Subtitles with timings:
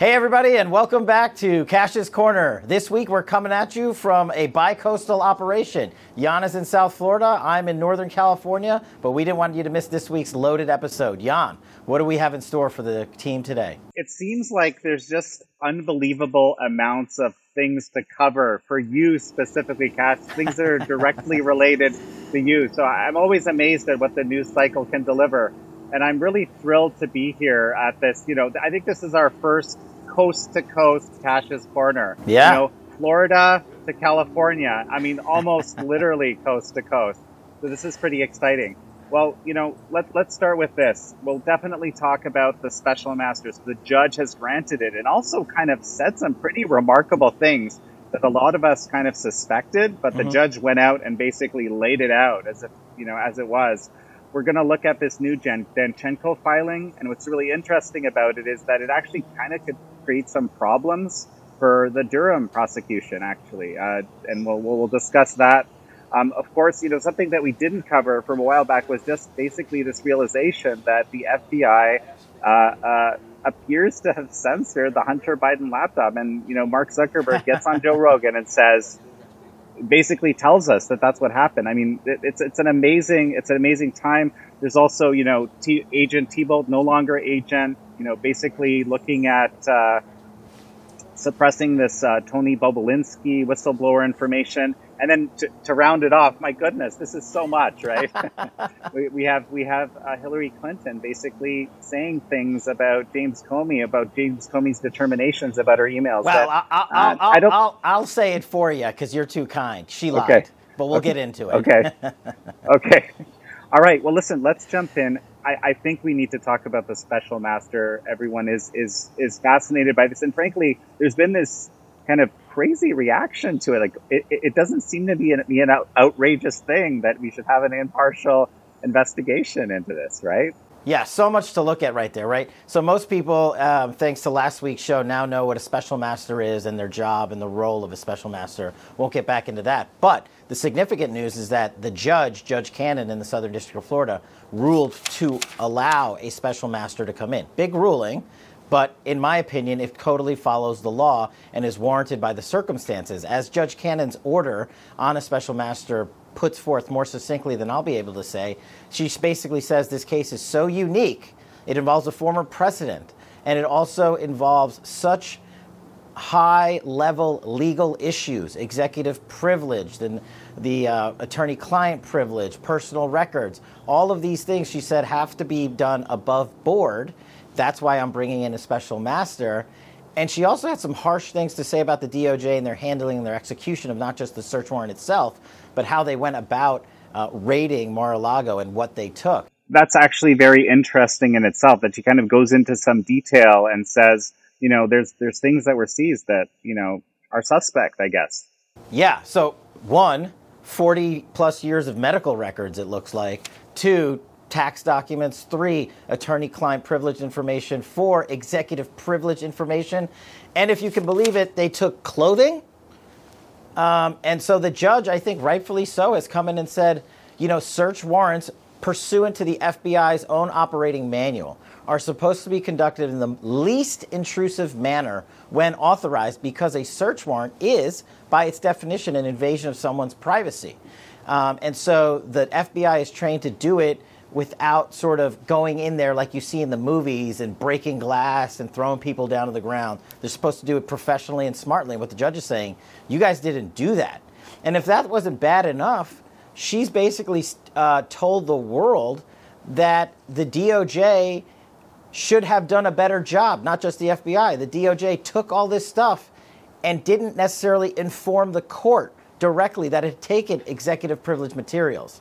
[0.00, 2.62] Hey, everybody, and welcome back to Kash's Corner.
[2.64, 5.92] This week, we're coming at you from a bi coastal operation.
[6.16, 9.68] Jan is in South Florida, I'm in Northern California, but we didn't want you to
[9.68, 11.20] miss this week's loaded episode.
[11.20, 13.78] Jan, what do we have in store for the team today?
[13.94, 20.20] It seems like there's just unbelievable amounts of things to cover for you specifically, Kash,
[20.20, 21.92] things that are directly related
[22.32, 22.70] to you.
[22.72, 25.52] So I'm always amazed at what the news cycle can deliver.
[25.92, 28.24] And I'm really thrilled to be here at this.
[28.28, 29.76] You know, I think this is our first
[30.10, 32.16] coast to coast Kash's Corner.
[32.26, 32.50] Yeah.
[32.52, 34.84] You know, Florida to California.
[34.90, 37.20] I mean, almost literally coast to coast.
[37.60, 38.76] So this is pretty exciting.
[39.10, 41.14] Well, you know, let, let's start with this.
[41.22, 43.58] We'll definitely talk about the special masters.
[43.64, 47.80] The judge has granted it and also kind of said some pretty remarkable things
[48.12, 50.32] that a lot of us kind of suspected, but the Mhm.
[50.32, 53.88] judge went out and basically laid it out as if, you know, as it was.
[54.32, 58.38] We're going to look at this new Jen- Danchenko filing, and what's really interesting about
[58.38, 59.76] it is that it actually kind of could
[60.10, 61.28] create some problems
[61.60, 65.68] for the Durham prosecution, actually, uh, and we'll, we'll discuss that.
[66.12, 69.00] Um, of course, you know something that we didn't cover from a while back was
[69.04, 72.00] just basically this realization that the FBI
[72.44, 77.44] uh, uh, appears to have censored the Hunter Biden laptop, and you know Mark Zuckerberg
[77.44, 78.98] gets on Joe Rogan and says,
[79.86, 81.68] basically tells us that that's what happened.
[81.68, 84.32] I mean, it, it's it's an amazing it's an amazing time.
[84.60, 87.78] There's also you know T, Agent Thibault no longer agent.
[87.98, 90.00] You know, basically looking at uh,
[91.14, 96.52] suppressing this uh, Tony Bobulinski whistleblower information, and then to, to round it off, my
[96.52, 98.10] goodness, this is so much, right?
[98.94, 104.14] we, we have we have uh, Hillary Clinton basically saying things about James Comey, about
[104.16, 106.24] James Comey's determinations about her emails.
[106.24, 109.14] Well, that- I'll, I'll, uh, I'll, I don't- I'll, I'll say it for you because
[109.14, 109.90] you're too kind.
[109.90, 110.46] She lied, Okay.
[110.78, 111.54] but we'll get into it.
[111.56, 111.90] Okay.
[112.76, 113.10] okay.
[113.72, 114.02] All right.
[114.02, 114.42] Well, listen.
[114.42, 115.20] Let's jump in.
[115.44, 118.02] I, I think we need to talk about the special master.
[118.10, 121.70] Everyone is is is fascinated by this, and frankly, there's been this
[122.06, 123.78] kind of crazy reaction to it.
[123.78, 127.30] Like, it, it doesn't seem to be an, be an out, outrageous thing that we
[127.30, 128.50] should have an impartial
[128.82, 130.52] investigation into this, right?
[130.84, 132.48] Yeah, so much to look at right there, right?
[132.66, 136.40] So most people, um, thanks to last week's show, now know what a special master
[136.40, 138.72] is and their job and the role of a special master.
[138.96, 139.90] Won't get back into that.
[140.00, 143.84] But the significant news is that the judge, Judge Cannon in the Southern District of
[143.84, 147.46] Florida, ruled to allow a special master to come in.
[147.54, 148.24] Big ruling,
[148.68, 153.24] but in my opinion, it totally follows the law and is warranted by the circumstances.
[153.24, 154.68] As Judge Cannon's order
[154.98, 158.56] on a special master puts forth more succinctly than I'll be able to say,
[158.90, 161.32] she basically says this case is so unique,
[161.68, 165.38] it involves a former president, and it also involves such
[166.14, 170.20] high level legal issues, executive privilege, and
[170.58, 173.60] the uh, attorney client privilege, personal records.
[173.86, 177.12] All of these things, she said, have to be done above board.
[177.56, 179.66] That's why I'm bringing in a special master.
[180.16, 183.18] And she also had some harsh things to say about the DOJ and their handling
[183.18, 185.40] and their execution of not just the search warrant itself,
[185.74, 186.84] but how they went about
[187.14, 189.48] uh, raiding Mar a Lago and what they took.
[189.70, 193.86] that's actually very interesting in itself that she kind of goes into some detail and
[193.86, 198.08] says, you know, there's there's things that were seized that, you know, are suspect, I
[198.08, 198.46] guess.
[198.90, 199.22] Yeah.
[199.22, 200.32] So, one,
[200.62, 203.48] 40 plus years of medical records, it looks like.
[203.74, 205.44] Two, tax documents.
[205.44, 207.82] Three, attorney client privilege information.
[207.82, 210.08] Four, executive privilege information.
[210.54, 212.62] And if you can believe it, they took clothing.
[213.76, 217.02] Um, and so the judge, I think rightfully so, has come in and said,
[217.38, 222.60] you know, search warrants pursuant to the FBI's own operating manual are supposed to be
[222.60, 228.58] conducted in the least intrusive manner when authorized because a search warrant is, by its
[228.58, 230.76] definition, an invasion of someone's privacy.
[231.26, 234.00] Um, and so the FBI is trained to do it
[234.32, 238.60] without sort of going in there like you see in the movies and breaking glass
[238.60, 240.00] and throwing people down to the ground.
[240.20, 241.96] They're supposed to do it professionally and smartly.
[241.96, 242.76] What the judge is saying,
[243.08, 244.22] you guys didn't do that.
[244.62, 246.22] And if that wasn't bad enough,
[246.60, 247.42] she's basically
[247.74, 249.24] uh, told the world
[249.66, 251.42] that the DOJ
[252.12, 254.58] should have done a better job, not just the FBI.
[254.58, 256.30] The DOJ took all this stuff
[256.84, 262.20] and didn't necessarily inform the court directly that it had taken executive privilege materials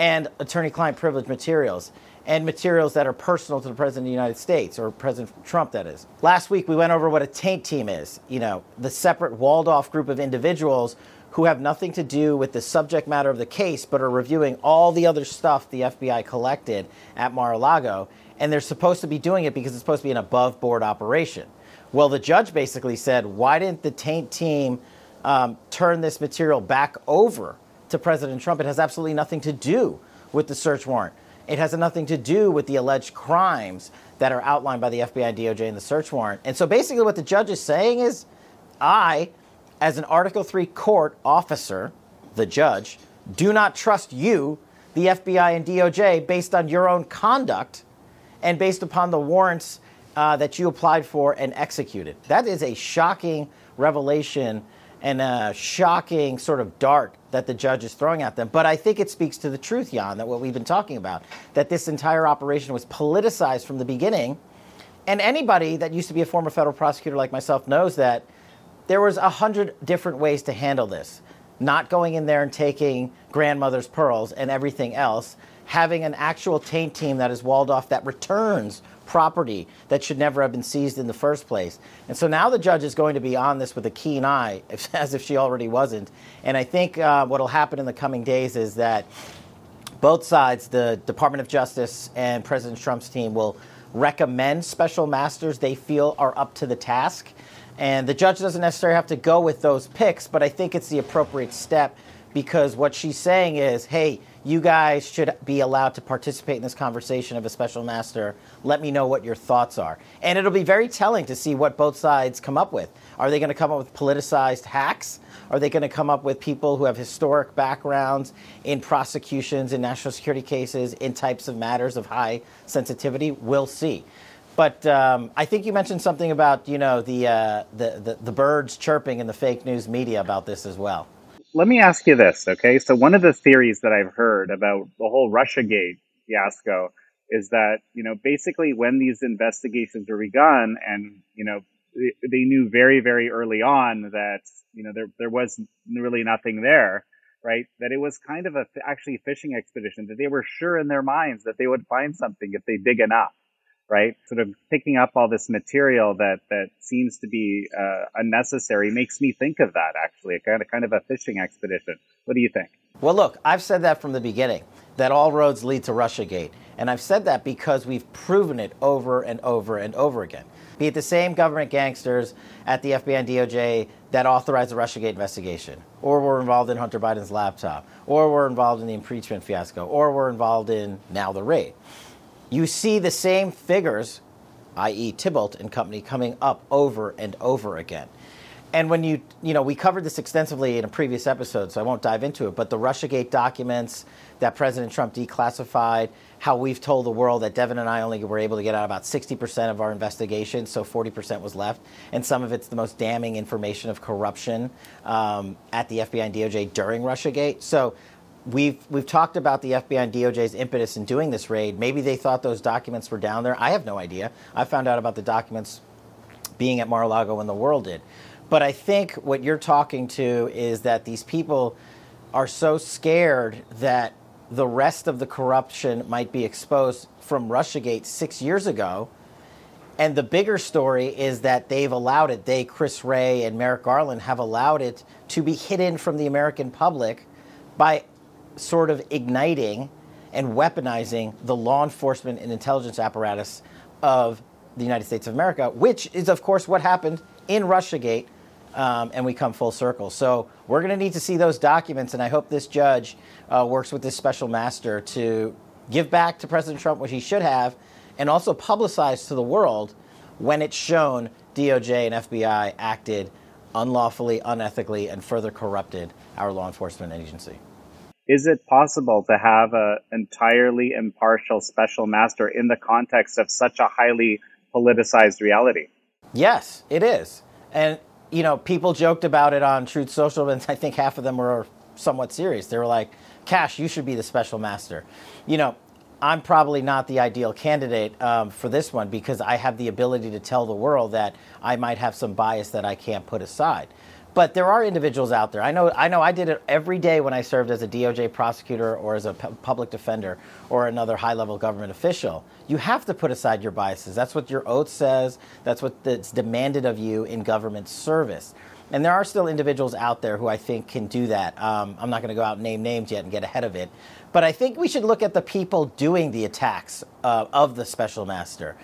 [0.00, 1.92] and attorney client privilege materials
[2.26, 5.70] and materials that are personal to the president of the United States or President Trump
[5.70, 6.08] that is.
[6.22, 9.68] Last week we went over what a taint team is, you know, the separate walled
[9.68, 10.96] off group of individuals
[11.36, 14.54] who have nothing to do with the subject matter of the case but are reviewing
[14.62, 19.44] all the other stuff the FBI collected at Mar-a-Lago and they're supposed to be doing
[19.44, 21.46] it because it's supposed to be an above board operation.
[21.92, 24.80] Well, the judge basically said, why didn't the taint team
[25.24, 27.56] um, turn this material back over
[27.90, 28.58] to President Trump?
[28.62, 30.00] It has absolutely nothing to do
[30.32, 31.12] with the search warrant.
[31.46, 33.90] It has nothing to do with the alleged crimes
[34.20, 36.40] that are outlined by the FBI DOJ in the search warrant.
[36.46, 38.24] And so basically, what the judge is saying is,
[38.80, 39.30] I,
[39.80, 41.92] as an Article 3 court officer,
[42.34, 42.98] the judge,
[43.34, 44.58] do not trust you,
[44.94, 47.84] the FBI and DOJ, based on your own conduct
[48.42, 49.80] and based upon the warrants
[50.16, 52.16] uh, that you applied for and executed.
[52.28, 54.64] That is a shocking revelation
[55.02, 58.48] and a shocking sort of dart that the judge is throwing at them.
[58.50, 61.22] But I think it speaks to the truth, Jan, that what we've been talking about,
[61.52, 64.38] that this entire operation was politicized from the beginning.
[65.06, 68.24] And anybody that used to be a former federal prosecutor like myself knows that
[68.86, 71.20] there was a hundred different ways to handle this.
[71.58, 76.94] Not going in there and taking grandmother's pearls and everything else, having an actual taint
[76.94, 81.06] team that is walled off that returns property that should never have been seized in
[81.06, 81.78] the first place.
[82.08, 84.62] And so now the judge is going to be on this with a keen eye,
[84.92, 86.10] as if she already wasn't.
[86.44, 89.06] And I think uh, what will happen in the coming days is that
[90.00, 93.56] both sides, the Department of Justice and President Trump's team, will
[93.94, 97.32] recommend special masters they feel are up to the task.
[97.78, 100.88] And the judge doesn't necessarily have to go with those picks, but I think it's
[100.88, 101.96] the appropriate step
[102.32, 106.74] because what she's saying is, hey, you guys should be allowed to participate in this
[106.74, 108.36] conversation of a special master.
[108.62, 109.98] Let me know what your thoughts are.
[110.22, 112.90] And it'll be very telling to see what both sides come up with.
[113.18, 115.18] Are they going to come up with politicized hacks?
[115.50, 118.34] Are they going to come up with people who have historic backgrounds
[118.64, 123.30] in prosecutions, in national security cases, in types of matters of high sensitivity?
[123.30, 124.04] We'll see.
[124.56, 128.32] But um, I think you mentioned something about you know the, uh, the, the the
[128.32, 131.06] birds chirping in the fake news media about this as well
[131.56, 132.78] let me ask you this, okay?
[132.78, 136.92] So one of the theories that I've heard about the whole RussiaGate fiasco
[137.30, 141.60] is that, you know, basically when these investigations were begun and, you know,
[141.94, 144.40] they knew very, very early on that,
[144.74, 145.58] you know, there, there was
[145.90, 147.06] really nothing there,
[147.42, 147.64] right?
[147.80, 151.02] That it was kind of a actually fishing expedition that they were sure in their
[151.02, 153.32] minds that they would find something if they dig enough
[153.88, 154.16] right?
[154.26, 159.20] Sort of picking up all this material that that seems to be uh, unnecessary makes
[159.20, 161.98] me think of that actually, a kind of kind of a fishing expedition.
[162.24, 162.70] What do you think?
[163.00, 164.64] Well, look, I've said that from the beginning
[164.96, 169.22] that all roads lead to RussiaGate, and I've said that because we've proven it over
[169.22, 170.44] and over and over again.
[170.78, 172.34] Be it the same government gangsters
[172.66, 176.98] at the FBI and DOJ that authorized the RussiaGate investigation, or were involved in Hunter
[176.98, 181.42] Biden's laptop, or were involved in the impeachment fiasco, or were involved in now the
[181.42, 181.74] raid
[182.50, 184.20] you see the same figures,
[184.76, 188.08] i.e., Thibault and company, coming up over and over again.
[188.72, 191.84] And when you, you know, we covered this extensively in a previous episode, so I
[191.84, 194.04] won't dive into it, but the Russiagate documents
[194.40, 198.38] that President Trump declassified, how we've told the world that Devin and I only were
[198.38, 201.80] able to get out about 60% of our investigation, so 40% was left.
[202.12, 204.70] And some of it's the most damning information of corruption
[205.04, 207.62] um, at the FBI and DOJ during Russiagate.
[207.62, 207.94] So
[208.46, 211.78] we've we've talked about the FBI and DOJ's impetus in doing this raid.
[211.78, 213.56] Maybe they thought those documents were down there.
[213.60, 214.30] I have no idea.
[214.54, 215.80] I found out about the documents
[216.58, 218.00] being at Mar-a-Lago when the world did.
[218.48, 221.76] But I think what you're talking to is that these people
[222.32, 224.14] are so scared that
[224.50, 229.08] the rest of the corruption might be exposed from Russiagate six years ago.
[229.98, 232.44] And the bigger story is that they've allowed it.
[232.44, 236.70] They, Chris Wray and Merrick Garland, have allowed it to be hidden from the American
[236.70, 237.26] public
[237.76, 238.04] by
[238.56, 239.88] sort of igniting
[240.32, 243.62] and weaponizing the law enforcement and intelligence apparatus
[244.02, 244.42] of
[244.76, 248.26] the United States of America, which is, of course, what happened in Russiagate,
[248.74, 250.10] um, and we come full circle.
[250.10, 253.16] So we're going to need to see those documents, and I hope this judge
[253.48, 255.56] uh, works with this special master to
[255.90, 257.74] give back to President Trump what he should have,
[258.18, 259.94] and also publicize to the world
[260.38, 263.30] when it's shown DOJ and FBI acted
[263.74, 267.58] unlawfully, unethically, and further corrupted our law enforcement agency
[268.28, 273.78] is it possible to have an entirely impartial special master in the context of such
[273.78, 274.40] a highly
[274.74, 275.88] politicized reality?
[276.32, 277.42] Yes, it is.
[277.72, 277.98] And,
[278.30, 281.36] you know, people joked about it on Truth Social, and I think half of them
[281.36, 282.66] were somewhat serious.
[282.66, 283.12] They were like,
[283.44, 285.04] Kash, you should be the special master.
[285.46, 285.76] You know,
[286.20, 290.30] I'm probably not the ideal candidate um, for this one because I have the ability
[290.32, 293.88] to tell the world that I might have some bias that I can't put aside.
[294.36, 295.62] But there are individuals out there.
[295.62, 295.90] I know.
[295.90, 296.20] I know.
[296.20, 299.32] I did it every day when I served as a DOJ prosecutor or as a
[299.32, 300.36] public defender
[300.68, 302.44] or another high-level government official.
[302.68, 304.14] You have to put aside your biases.
[304.14, 305.38] That's what your oath says.
[305.64, 308.52] That's what it's demanded of you in government service.
[308.92, 311.58] And there are still individuals out there who I think can do that.
[311.58, 313.74] Um, I'm not going to go out and name names yet and get ahead of
[313.74, 313.88] it.
[314.32, 317.86] But I think we should look at the people doing the attacks uh, of the
[317.86, 318.76] special master.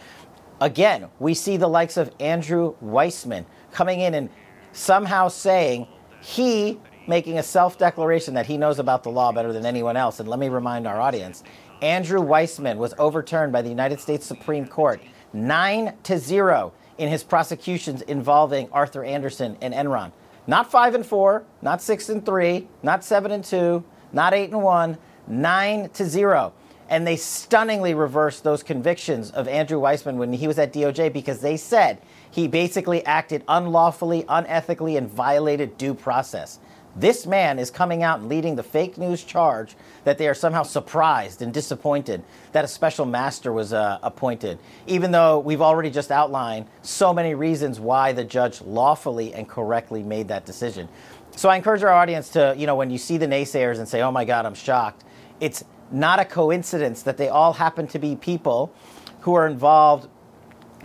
[0.62, 4.30] Again, we see the likes of Andrew Weissmann coming in and
[4.72, 5.86] somehow saying
[6.20, 10.20] he making a self declaration that he knows about the law better than anyone else.
[10.20, 11.42] And let me remind our audience
[11.80, 15.02] Andrew Weissmann was overturned by the United States Supreme Court
[15.32, 20.12] 9 to 0 in his prosecutions involving Arthur Andersen and Enron.
[20.46, 24.62] Not 5 and 4, not 6 and 3, not 7 and 2, not 8 and
[24.62, 24.98] 1,
[25.28, 26.52] 9 to 0
[26.92, 31.40] and they stunningly reversed those convictions of Andrew Weissmann when he was at DOJ because
[31.40, 36.58] they said he basically acted unlawfully, unethically, and violated due process.
[36.96, 40.62] This man is coming out and leading the fake news charge that they are somehow
[40.62, 42.22] surprised and disappointed
[42.52, 47.34] that a special master was uh, appointed, even though we've already just outlined so many
[47.34, 50.88] reasons why the judge lawfully and correctly made that decision.
[51.36, 54.02] So I encourage our audience to, you know, when you see the naysayers and say,
[54.02, 55.04] oh my God, I'm shocked,
[55.40, 58.72] it's not a coincidence that they all happen to be people
[59.20, 60.08] who are involved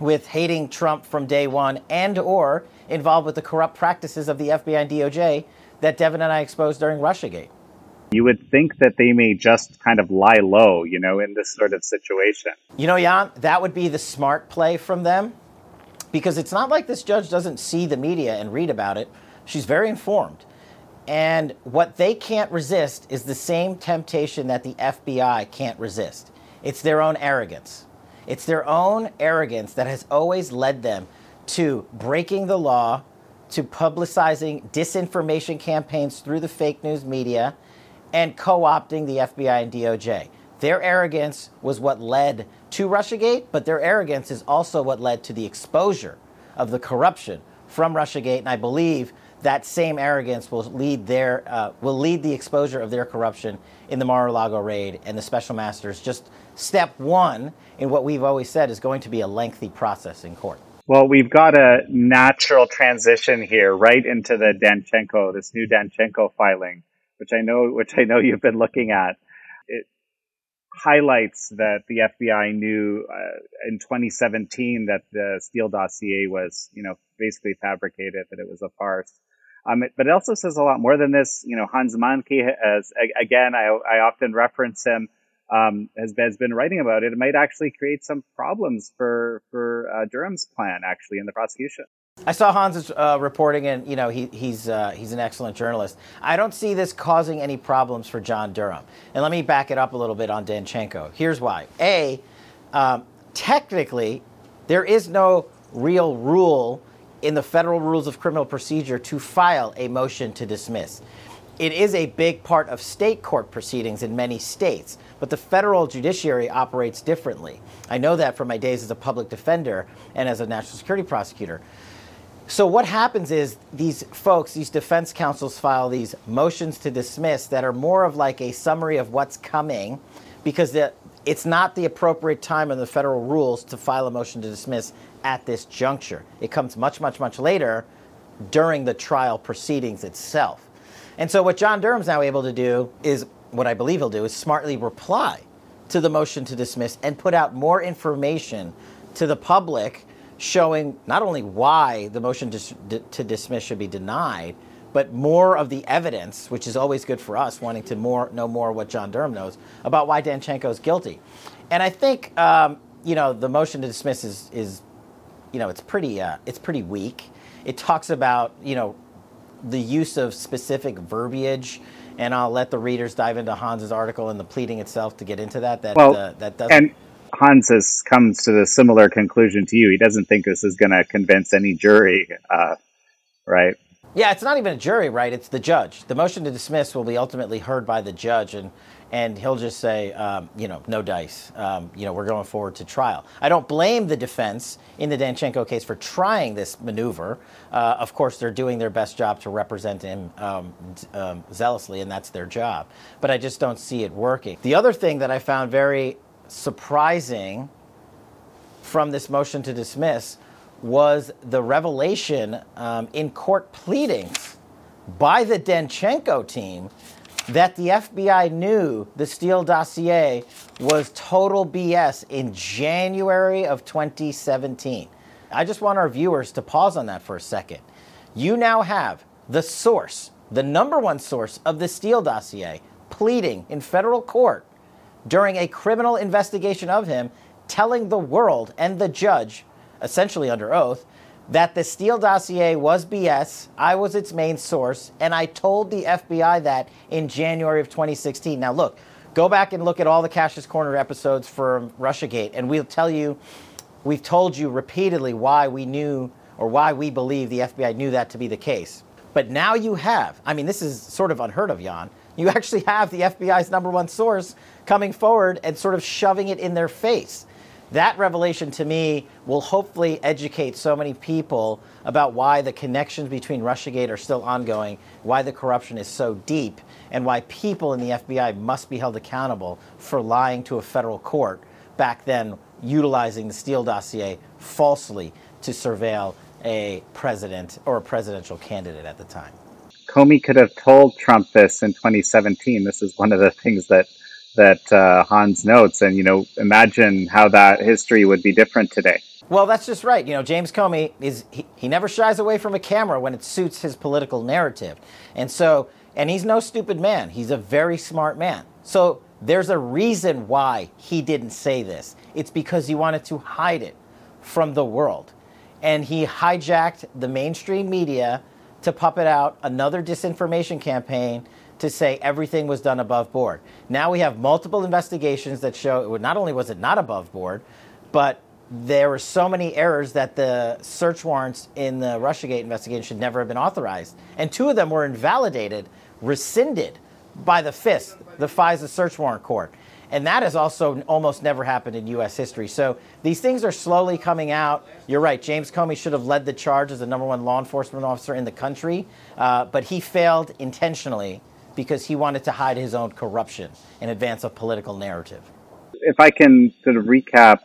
[0.00, 4.48] with hating Trump from day one and or involved with the corrupt practices of the
[4.48, 5.44] FBI and DOJ
[5.80, 7.48] that Devin and I exposed during Russiagate.
[8.10, 11.54] You would think that they may just kind of lie low, you know, in this
[11.54, 12.52] sort of situation.
[12.76, 15.34] You know, Jan, that would be the smart play from them
[16.10, 19.08] because it's not like this judge doesn't see the media and read about it.
[19.44, 20.46] She's very informed.
[21.06, 26.30] And what they can't resist is the same temptation that the FBI can't resist
[26.62, 27.86] it's their own arrogance.
[28.28, 31.08] It's their own arrogance that has always led them
[31.46, 33.02] to breaking the law,
[33.52, 37.56] to publicizing disinformation campaigns through the fake news media,
[38.12, 40.28] and co opting the FBI and DOJ.
[40.60, 45.32] Their arrogance was what led to Russiagate, but their arrogance is also what led to
[45.32, 46.18] the exposure
[46.54, 48.40] of the corruption from Russiagate.
[48.40, 52.90] And I believe that same arrogance will lead their uh, will lead the exposure of
[52.90, 53.56] their corruption
[53.88, 56.00] in the Mar-a-Lago raid and the special masters.
[56.00, 60.24] Just step one in what we've always said is going to be a lengthy process
[60.24, 60.60] in court.
[60.86, 66.82] Well, we've got a natural transition here, right into the Danchenko, this new Danchenko filing,
[67.18, 69.16] which I know, which I know you've been looking at.
[69.68, 69.86] It
[70.72, 76.94] highlights that the FBI knew uh, in 2017 that the Steele dossier was, you know,
[77.18, 79.12] basically fabricated, that it was a farce.
[79.70, 81.44] Um, but it also says a lot more than this.
[81.46, 85.08] You know, Hans Mahncke, as again, I, I often reference him,
[85.50, 87.12] um, has, has been writing about it.
[87.12, 91.84] It might actually create some problems for for uh, Durham's plan, actually, in the prosecution.
[92.26, 95.96] I saw Hans uh, reporting, and you know he, he's uh, he's an excellent journalist.
[96.20, 98.84] I don't see this causing any problems for John Durham.
[99.14, 101.12] And let me back it up a little bit on Danchenko.
[101.14, 102.20] Here's why: A,
[102.72, 104.22] um, technically,
[104.66, 106.82] there is no real rule
[107.22, 111.02] in the federal rules of criminal procedure to file a motion to dismiss.
[111.58, 115.88] It is a big part of state court proceedings in many states, but the federal
[115.88, 117.60] judiciary operates differently.
[117.90, 121.02] I know that from my days as a public defender and as a national security
[121.02, 121.60] prosecutor.
[122.46, 127.64] So, what happens is these folks, these defense counsels, file these motions to dismiss that
[127.64, 130.00] are more of like a summary of what's coming
[130.44, 130.92] because the,
[131.26, 134.92] it's not the appropriate time in the federal rules to file a motion to dismiss
[135.24, 136.24] at this juncture.
[136.40, 137.84] It comes much, much, much later
[138.50, 140.67] during the trial proceedings itself.
[141.18, 144.24] And so, what John Durham's now able to do is what I believe he'll do
[144.24, 145.42] is smartly reply
[145.90, 148.72] to the motion to dismiss and put out more information
[149.14, 150.04] to the public
[150.36, 154.54] showing not only why the motion to, to dismiss should be denied,
[154.92, 158.46] but more of the evidence, which is always good for us, wanting to more know
[158.46, 161.20] more what John Durham knows about why Danchenko is guilty.
[161.70, 164.82] And I think um, you know the motion to dismiss is is
[165.52, 167.30] you know, it's pretty, uh, it's pretty weak.
[167.64, 168.94] It talks about, you know,
[169.62, 171.80] the use of specific verbiage,
[172.18, 175.40] and I'll let the readers dive into Hans's article and the pleading itself to get
[175.40, 175.82] into that.
[175.82, 176.76] That well, uh, that doesn't.
[176.76, 176.94] And
[177.32, 179.90] Hans has come to the similar conclusion to you.
[179.90, 182.76] He doesn't think this is going to convince any jury, uh,
[183.46, 183.76] right?
[184.14, 185.32] Yeah, it's not even a jury, right?
[185.32, 186.04] It's the judge.
[186.04, 188.70] The motion to dismiss will be ultimately heard by the judge, and
[189.10, 191.50] and he'll just say, um, you know, no dice.
[191.56, 193.24] Um, you know, we're going forward to trial.
[193.40, 197.38] I don't blame the defense in the Danchenko case for trying this maneuver.
[197.72, 200.74] Uh, of course, they're doing their best job to represent him um,
[201.14, 202.86] um, zealously, and that's their job.
[203.20, 204.58] But I just don't see it working.
[204.62, 206.16] The other thing that I found very
[206.48, 207.68] surprising
[208.82, 210.38] from this motion to dismiss
[210.82, 214.56] was the revelation um, in court pleadings
[215.18, 216.90] by the Danchenko team
[217.48, 220.44] that the FBI knew the Steele dossier
[220.80, 225.08] was total BS in January of 2017.
[225.50, 227.80] I just want our viewers to pause on that for a second.
[228.34, 233.80] You now have the source, the number one source of the Steele dossier, pleading in
[233.80, 234.66] federal court
[235.26, 237.30] during a criminal investigation of him,
[237.66, 239.64] telling the world and the judge,
[240.02, 241.06] essentially under oath,
[241.50, 243.68] that the Steele dossier was BS.
[243.76, 248.60] I was its main source, and I told the FBI that in January of 2016.
[248.60, 248.98] Now, look,
[249.38, 253.08] Go back and look at all the Kash's Corner episodes from Russiagate, and we'll tell
[253.08, 253.38] you,
[254.02, 258.30] we've told you repeatedly why we knew or why we believe the FBI knew that
[258.30, 259.04] to be the case.
[259.34, 262.10] But now you have, I mean, this is sort of unheard of, Jan.
[262.36, 266.58] You actually have the FBI's number one source coming forward and sort of shoving it
[266.58, 267.46] in their face.
[267.92, 273.62] That revelation to me will hopefully educate so many people about why the connections between
[273.62, 276.80] Russiagate are still ongoing, why the corruption is so deep,
[277.10, 281.18] and why people in the FBI must be held accountable for lying to a federal
[281.18, 281.62] court
[281.96, 289.06] back then, utilizing the Steele dossier falsely to surveil a president or a presidential candidate
[289.06, 289.52] at the time.
[290.08, 292.84] Comey could have told Trump this in 2017.
[292.84, 294.08] This is one of the things that
[294.58, 299.22] that uh, Hans notes, and you know, imagine how that history would be different today.
[299.48, 300.26] Well, that's just right.
[300.26, 303.42] You know, James Comey is he, he never shies away from a camera when it
[303.42, 304.98] suits his political narrative,
[305.34, 307.30] and so and he's no stupid man.
[307.30, 308.66] He's a very smart man.
[308.82, 312.16] So there's a reason why he didn't say this.
[312.34, 313.96] It's because he wanted to hide it
[314.42, 315.32] from the world,
[315.80, 318.42] and he hijacked the mainstream media
[318.82, 321.46] to puppet out another disinformation campaign
[321.78, 323.60] to say everything was done above board.
[323.88, 327.62] Now we have multiple investigations that show not only was it not above board,
[328.12, 333.18] but there were so many errors that the search warrants in the Russiagate investigation should
[333.18, 334.16] never have been authorized.
[334.36, 335.88] And two of them were invalidated,
[336.20, 336.98] rescinded
[337.44, 339.72] by the FISC, the FISA search warrant court.
[340.10, 342.36] And that has also almost never happened in U.S.
[342.36, 342.66] history.
[342.66, 344.86] So these things are slowly coming out.
[345.06, 345.40] You're right.
[345.40, 348.44] James Comey should have led the charge as the number one law enforcement officer in
[348.44, 349.06] the country,
[349.36, 351.42] uh, but he failed intentionally
[351.78, 353.70] because he wanted to hide his own corruption
[354.00, 355.40] in advance of political narrative.
[355.92, 357.60] If I can sort of recap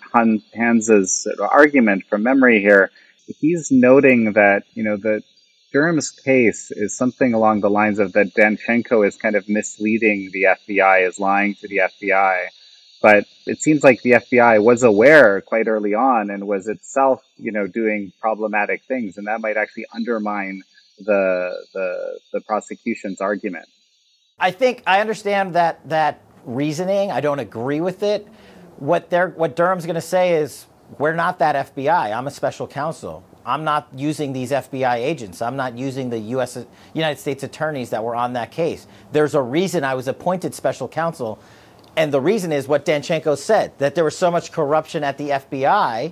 [0.54, 2.92] Hans's argument from memory here,
[3.40, 5.24] he's noting that you know the
[5.72, 10.44] Durham's case is something along the lines of that Danchenko is kind of misleading the
[10.60, 12.50] FBI, is lying to the FBI.
[13.02, 17.52] But it seems like the FBI was aware quite early on and was itself, you
[17.52, 20.62] know, doing problematic things, and that might actually undermine
[21.00, 23.68] the the, the prosecution's argument.
[24.40, 27.12] I think I understand that that reasoning.
[27.12, 28.28] I don't agree with it.
[28.78, 30.66] What they're what Durham's going to say is
[30.98, 32.14] we're not that FBI.
[32.14, 33.24] I'm a special counsel.
[33.46, 35.42] I'm not using these FBI agents.
[35.42, 36.58] I'm not using the US
[36.94, 38.88] United States attorneys that were on that case.
[39.12, 41.40] There's a reason I was appointed special counsel.
[41.96, 45.30] And the reason is what Danchenko said that there was so much corruption at the
[45.30, 46.12] FBI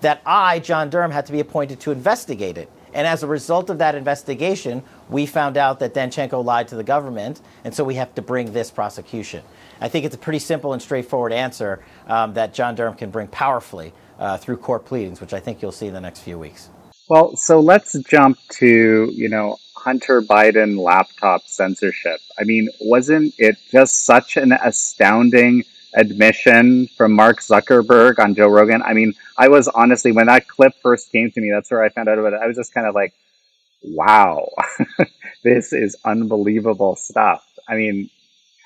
[0.00, 2.70] that I, John Durham, had to be appointed to investigate it.
[2.92, 6.84] And as a result of that investigation, we found out that Danchenko lied to the
[6.84, 9.42] government, and so we have to bring this prosecution.
[9.80, 13.28] I think it's a pretty simple and straightforward answer um, that John Durham can bring
[13.28, 16.68] powerfully uh, through court pleadings, which I think you'll see in the next few weeks.
[17.08, 22.20] Well, so let's jump to, you know, Hunter Biden laptop censorship.
[22.38, 28.82] I mean, wasn't it just such an astounding admission from Mark Zuckerberg on Joe Rogan.
[28.82, 31.88] I mean, I was honestly, when that clip first came to me, that's where I
[31.88, 32.40] found out about it.
[32.42, 33.14] I was just kind of like,
[33.82, 34.48] wow,
[35.44, 37.46] this is unbelievable stuff.
[37.68, 38.10] I mean,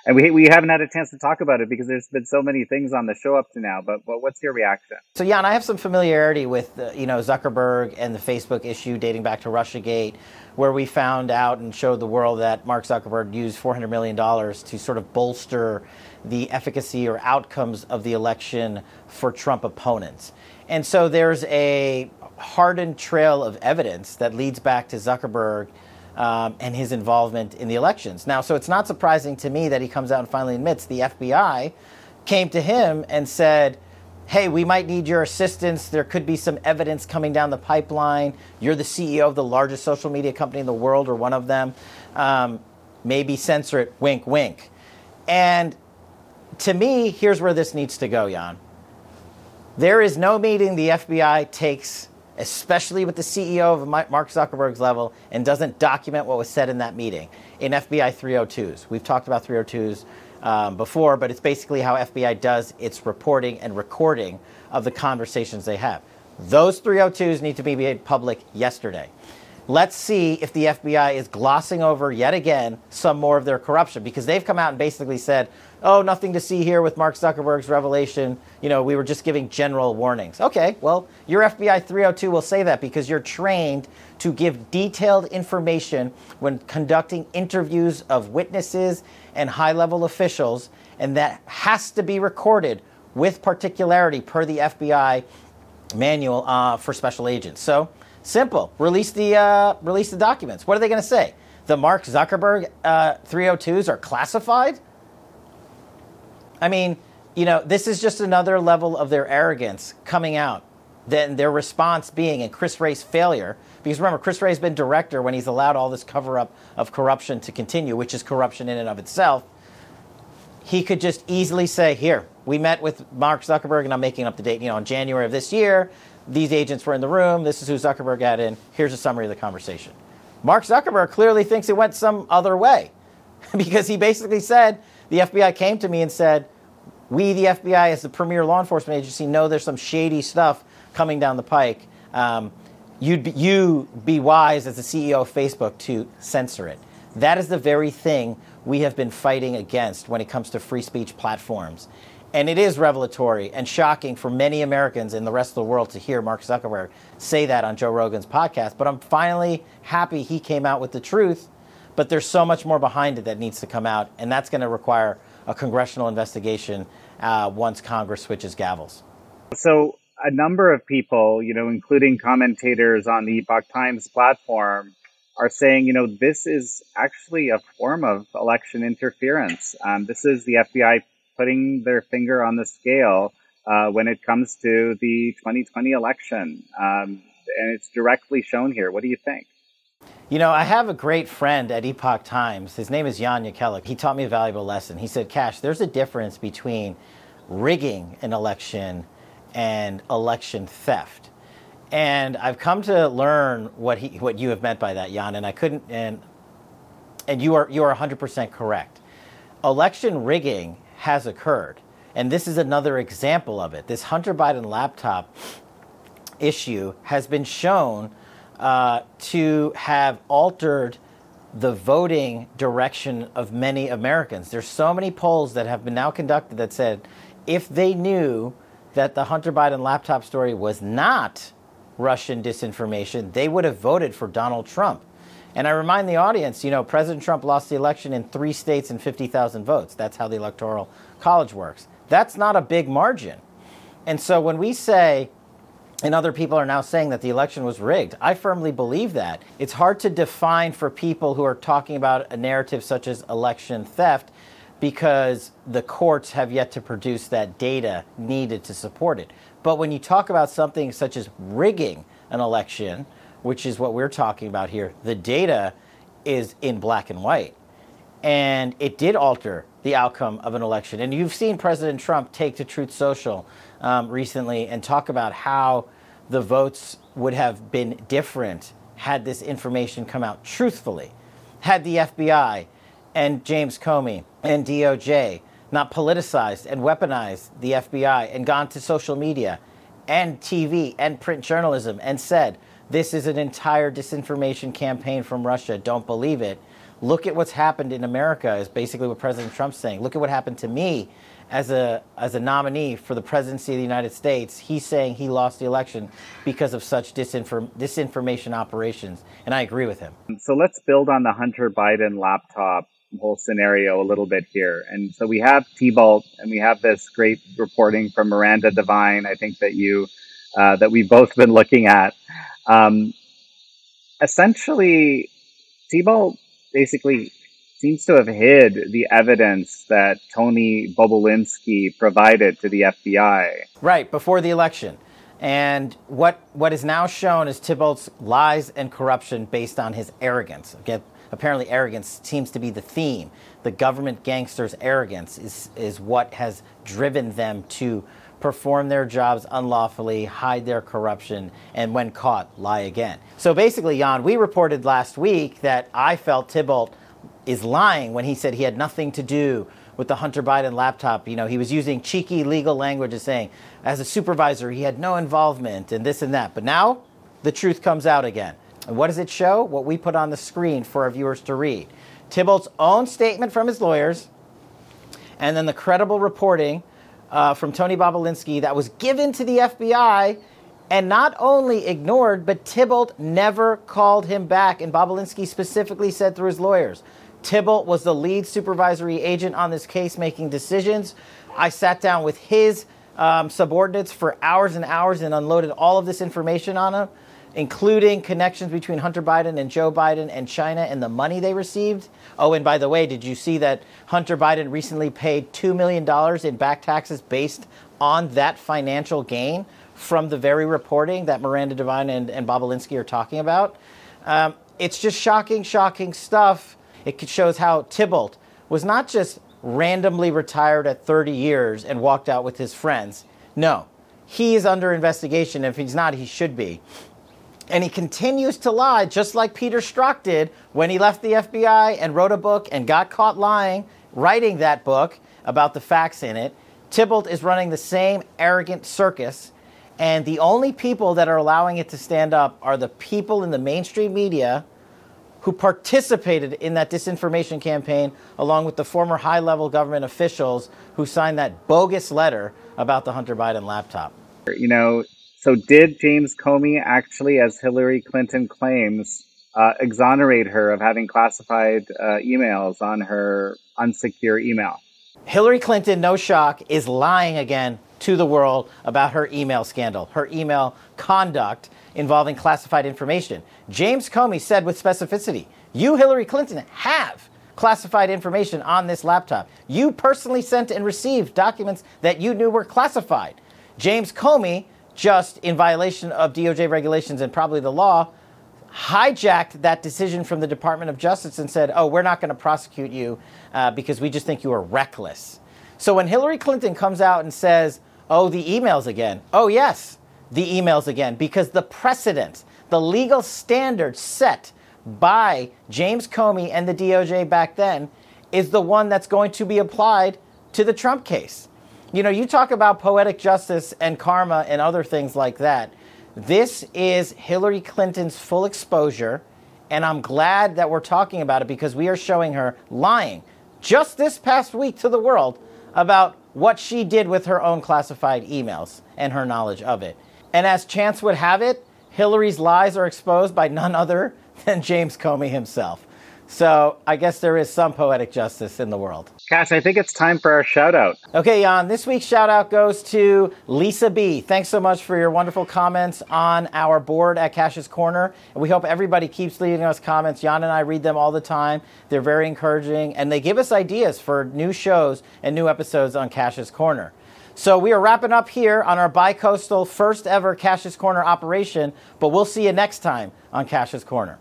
[0.07, 2.43] and we, we haven't had a chance to talk about it because there's been so
[2.43, 3.81] many things on the show up to now.
[3.85, 4.99] But, but what's your reaction?
[5.15, 8.65] So, yeah, and I have some familiarity with uh, you know Zuckerberg and the Facebook
[8.65, 10.15] issue dating back to RussiaGate,
[10.57, 14.63] where we found out and showed the world that Mark Zuckerberg used 400 million dollars
[14.65, 15.83] to sort of bolster
[16.25, 20.33] the efficacy or outcomes of the election for Trump opponents.
[20.69, 25.69] And so there's a hardened trail of evidence that leads back to Zuckerberg
[26.17, 28.27] um, and his involvement in the elections.
[28.27, 31.01] Now, so it's not surprising to me that he comes out and finally admits the
[31.01, 31.73] FBI
[32.25, 33.79] came to him and said,
[34.27, 35.89] Hey, we might need your assistance.
[35.89, 38.33] There could be some evidence coming down the pipeline.
[38.59, 41.47] You're the CEO of the largest social media company in the world, or one of
[41.47, 41.75] them.
[42.15, 42.61] Um,
[43.05, 44.71] maybe censor it, wink, wink.
[45.29, 45.77] And
[46.61, 48.57] to me, here's where this needs to go, Jan.
[49.77, 55.13] There is no meeting the FBI takes, especially with the CEO of Mark Zuckerberg's level,
[55.31, 57.29] and doesn't document what was said in that meeting
[57.61, 58.87] in FBI 302s.
[58.91, 60.05] We've talked about 302s
[60.43, 64.39] um, before, but it's basically how FBI does its reporting and recording
[64.71, 66.03] of the conversations they have.
[66.39, 69.09] Those 302s need to be made public yesterday.
[69.67, 74.03] Let's see if the FBI is glossing over yet again some more of their corruption
[74.03, 75.49] because they've come out and basically said,
[75.83, 78.37] oh, nothing to see here with Mark Zuckerberg's revelation.
[78.61, 80.39] You know, we were just giving general warnings.
[80.39, 86.13] Okay, well, your FBI 302 will say that because you're trained to give detailed information
[86.41, 89.03] when conducting interviews of witnesses
[89.35, 92.83] and high level officials, and that has to be recorded
[93.15, 95.25] with particularity per the FBI
[95.95, 97.63] manual uh, for special agents.
[97.63, 97.89] So,
[98.25, 98.73] simple.
[98.79, 100.67] Release the, uh, release the documents.
[100.67, 101.35] What are they going to say?
[101.67, 104.81] The Mark Zuckerberg uh, 302s are classified?
[106.61, 106.97] I mean,
[107.35, 110.65] you know, this is just another level of their arrogance coming out.
[111.07, 115.35] Then their response being, and Chris Wray's failure, because remember, Chris Wray's been director when
[115.35, 118.89] he's allowed all this cover up of corruption to continue, which is corruption in and
[118.89, 119.45] of itself.
[120.63, 124.39] He could just easily say, Here, we met with Mark Zuckerberg, and I'm making up
[124.39, 125.91] the date, you know, in January of this year.
[126.27, 127.45] These agents were in the room.
[127.45, 128.57] This is who Zuckerberg got in.
[128.73, 129.93] Here's a summary of the conversation.
[130.43, 132.91] Mark Zuckerberg clearly thinks it went some other way
[133.57, 136.47] because he basically said, The FBI came to me and said,
[137.11, 141.19] We, the FBI, as the premier law enforcement agency, know there's some shady stuff coming
[141.19, 141.87] down the pike.
[142.13, 142.53] Um,
[143.01, 146.79] you'd be, you be wise as the CEO of Facebook to censor it.
[147.17, 150.83] That is the very thing we have been fighting against when it comes to free
[150.83, 151.89] speech platforms.
[152.35, 155.91] And it is revelatory and shocking for many Americans in the rest of the world
[155.91, 158.77] to hear Mark Zuckerberg say that on Joe Rogan's podcast.
[158.77, 161.47] But I'm finally happy he came out with the truth.
[161.95, 164.11] But there's so much more behind it that needs to come out.
[164.19, 165.17] And that's going to require
[165.47, 166.87] a congressional investigation
[167.21, 169.03] uh, once Congress switches gavels.
[169.55, 174.93] So a number of people, you know, including commentators on the Epoch Times platform,
[175.37, 179.77] are saying, you know, this is actually a form of election interference.
[179.85, 181.03] Um, this is the FBI
[181.37, 183.33] putting their finger on the scale
[183.67, 186.63] uh, when it comes to the 2020 election.
[186.79, 187.23] Um,
[187.57, 188.91] and it's directly shown here.
[188.91, 189.47] What do you think?
[190.31, 192.77] You know, I have a great friend at Epoch Times.
[192.77, 193.87] His name is Jan Jekielek.
[193.87, 194.99] He taught me a valuable lesson.
[194.99, 196.97] He said, Kash, there's a difference between
[197.49, 199.07] rigging an election
[199.55, 201.31] and election theft.
[201.93, 205.37] And I've come to learn what he, what you have meant by that, Jan.
[205.37, 206.21] And I couldn't, and
[207.29, 209.01] and you are you are 100% correct.
[209.63, 211.83] Election rigging has occurred,
[212.15, 213.87] and this is another example of it.
[213.89, 215.37] This Hunter Biden laptop
[216.41, 218.11] issue has been shown
[218.59, 220.97] uh, to have altered
[221.53, 224.51] the voting direction of many Americans.
[224.51, 227.07] There's so many polls that have been now conducted that said
[227.47, 228.55] if they knew
[228.95, 231.53] that the Hunter Biden laptop story was not
[231.99, 235.03] Russian disinformation, they would have voted for Donald Trump.
[235.55, 238.91] And I remind the audience, you know, President Trump lost the election in three states
[238.91, 239.95] and 50,000 votes.
[239.95, 240.89] That's how the Electoral
[241.21, 241.87] College works.
[242.09, 243.41] That's not a big margin.
[244.07, 245.31] And so when we say,
[246.03, 249.43] and other people are now saying that the election was rigged, I firmly believe that.
[249.59, 253.85] It's hard to define for people who are talking about a narrative such as election
[253.85, 254.31] theft
[254.81, 259.33] because the courts have yet to produce that data needed to support it.
[259.63, 263.07] But when you talk about something such as rigging an election,
[263.45, 265.75] which is what we're talking about here, the data
[266.25, 267.55] is in black and white.
[268.23, 270.99] And it did alter the outcome of an election.
[271.01, 273.47] And you've seen President Trump take to Truth Social
[273.83, 275.85] um, recently and talk about how
[276.31, 281.13] the votes would have been different had this information come out truthfully.
[281.61, 282.67] Had the FBI
[283.15, 289.17] and James Comey and DOJ not politicized and weaponized the FBI and gone to social
[289.17, 289.59] media
[290.09, 292.57] and TV and print journalism and said,
[292.91, 295.79] this is an entire disinformation campaign from Russia.
[295.79, 296.59] Don't believe it.
[297.03, 300.01] Look at what's happened in America, is basically what President Trump's saying.
[300.01, 301.09] Look at what happened to me
[301.51, 304.59] as a, as a nominee for the presidency of the United States.
[304.59, 306.09] He's saying he lost the election
[306.45, 309.23] because of such disinform- disinformation operations.
[309.45, 310.15] And I agree with him.
[310.39, 312.89] So let's build on the Hunter Biden laptop
[313.21, 314.85] whole scenario a little bit here.
[314.89, 319.27] And so we have Thibault and we have this great reporting from Miranda Devine.
[319.27, 320.07] I think that you
[320.57, 322.15] uh, that we've both been looking at.
[322.67, 323.15] Um,
[324.21, 325.31] essentially,
[325.91, 326.37] Thibault
[326.73, 327.33] basically
[327.77, 333.65] seems to have hid the evidence that Tony Bobulinski provided to the FBI.
[333.83, 334.99] Right before the election.
[335.41, 340.75] And what what is now shown is Thibault's lies and corruption based on his arrogance.
[340.75, 341.03] Again,
[341.35, 343.31] apparently arrogance seems to be the theme.
[343.63, 348.05] The government gangsters' arrogance is, is what has driven them to
[348.45, 353.19] perform their jobs unlawfully, hide their corruption, and when caught, lie again.
[353.39, 356.91] So basically, Jan, we reported last week that I felt Thibault
[357.47, 361.27] is lying when he said he had nothing to do with the Hunter Biden laptop.
[361.27, 363.49] You know, he was using cheeky legal language and saying,
[363.83, 366.53] as a supervisor, he had no involvement and this and that.
[366.53, 367.01] But now
[367.45, 368.57] the truth comes out again.
[368.87, 369.65] And what does it show?
[369.65, 371.87] What we put on the screen for our viewers to read.
[372.29, 374.29] Thibault's own statement from his lawyers,
[375.39, 376.83] and then the credible reporting
[377.31, 380.39] uh, from Tony Bobulinski that was given to the FBI
[380.91, 384.81] and not only ignored, but Thibault never called him back.
[384.81, 387.03] And Bobulinski specifically said through his lawyers
[387.43, 391.15] Thibault was the lead supervisory agent on this case making decisions.
[391.57, 396.07] I sat down with his um, subordinates for hours and hours and unloaded all of
[396.07, 397.09] this information on him
[397.55, 402.09] including connections between Hunter Biden and Joe Biden and China and the money they received.
[402.39, 406.09] Oh, and by the way, did you see that Hunter Biden recently paid $2 million
[406.45, 407.67] in back taxes based
[408.01, 413.05] on that financial gain from the very reporting that Miranda Devine and, and Bobulinski are
[413.05, 413.77] talking about?
[414.25, 416.77] Um, it's just shocking, shocking stuff.
[417.05, 418.33] It shows how Thibault
[418.69, 423.25] was not just randomly retired at 30 years and walked out with his friends.
[423.55, 423.87] No,
[424.27, 425.65] he is under investigation.
[425.65, 426.81] If he's not, he should be.
[427.69, 431.97] And he continues to lie, just like Peter Strzok did when he left the FBI
[431.99, 436.37] and wrote a book and got caught lying, writing that book about the facts in
[436.37, 436.55] it.
[436.91, 439.51] Thibault is running the same arrogant circus.
[439.99, 443.51] And the only people that are allowing it to stand up are the people in
[443.51, 444.65] the mainstream media
[445.43, 451.05] who participated in that disinformation campaign, along with the former high level government officials who
[451.05, 454.13] signed that bogus letter about the Hunter Biden laptop.
[454.57, 455.05] You know,
[455.45, 461.85] so did James Comey actually, as Hillary Clinton claims, uh, exonerate her of having classified
[462.01, 464.81] uh, emails on her unsecure email?
[465.27, 470.29] Hillary Clinton, no shock, is lying again to the world about her email scandal, her
[470.33, 473.43] email conduct involving classified information.
[473.69, 479.51] James Comey said with specificity, You, Hillary Clinton, have classified information on this laptop.
[479.69, 483.43] You personally sent and received documents that you knew were classified.
[483.77, 488.11] James Comey, just in violation of DOJ regulations and probably the law,
[488.73, 492.35] hijacked that decision from the Department of Justice and said, oh, we're not going to
[492.35, 493.19] prosecute you
[493.53, 495.41] uh, because we just think you are reckless.
[495.79, 497.81] So when Hillary Clinton comes out and says,
[498.11, 499.99] oh, the emails again, oh, yes,
[500.33, 504.53] the emails again, because the precedent, the legal standard set
[504.87, 507.89] by James Comey and the DOJ back then
[508.33, 510.19] is the one that's going to be applied
[510.53, 511.49] to the Trump case.
[511.95, 515.73] You know, you talk about poetic justice and karma and other things like that.
[516.17, 519.23] This is Hillary Clinton's full exposure,
[519.71, 523.23] and I'm glad that we're talking about it because we are showing her lying
[523.61, 525.39] just this past week to the world
[525.73, 529.97] about what she did with her own classified emails and her knowledge of it.
[530.33, 534.97] And as chance would have it, Hillary's lies are exposed by none other than James
[534.97, 535.87] Comey himself.
[536.27, 539.11] So I guess there is some poetic justice in the world.
[539.29, 540.97] Kash, I think it's time for our shout out.
[541.15, 544.21] Okay, Jan, this week's shout out goes to Lisa B.
[544.21, 548.15] Thanks so much for your wonderful comments on our board at Kash's Corner.
[548.35, 550.23] And we hope everybody keeps leaving us comments.
[550.23, 551.61] Jan and I read them all the time.
[551.89, 556.09] They're very encouraging and they give us ideas for new shows and new episodes on
[556.09, 556.93] Kash's Corner.
[557.37, 562.09] So we are wrapping up here on our bi-coastal first ever Kash's Corner operation, but
[562.09, 564.19] we'll see you next time on Kash's Corner.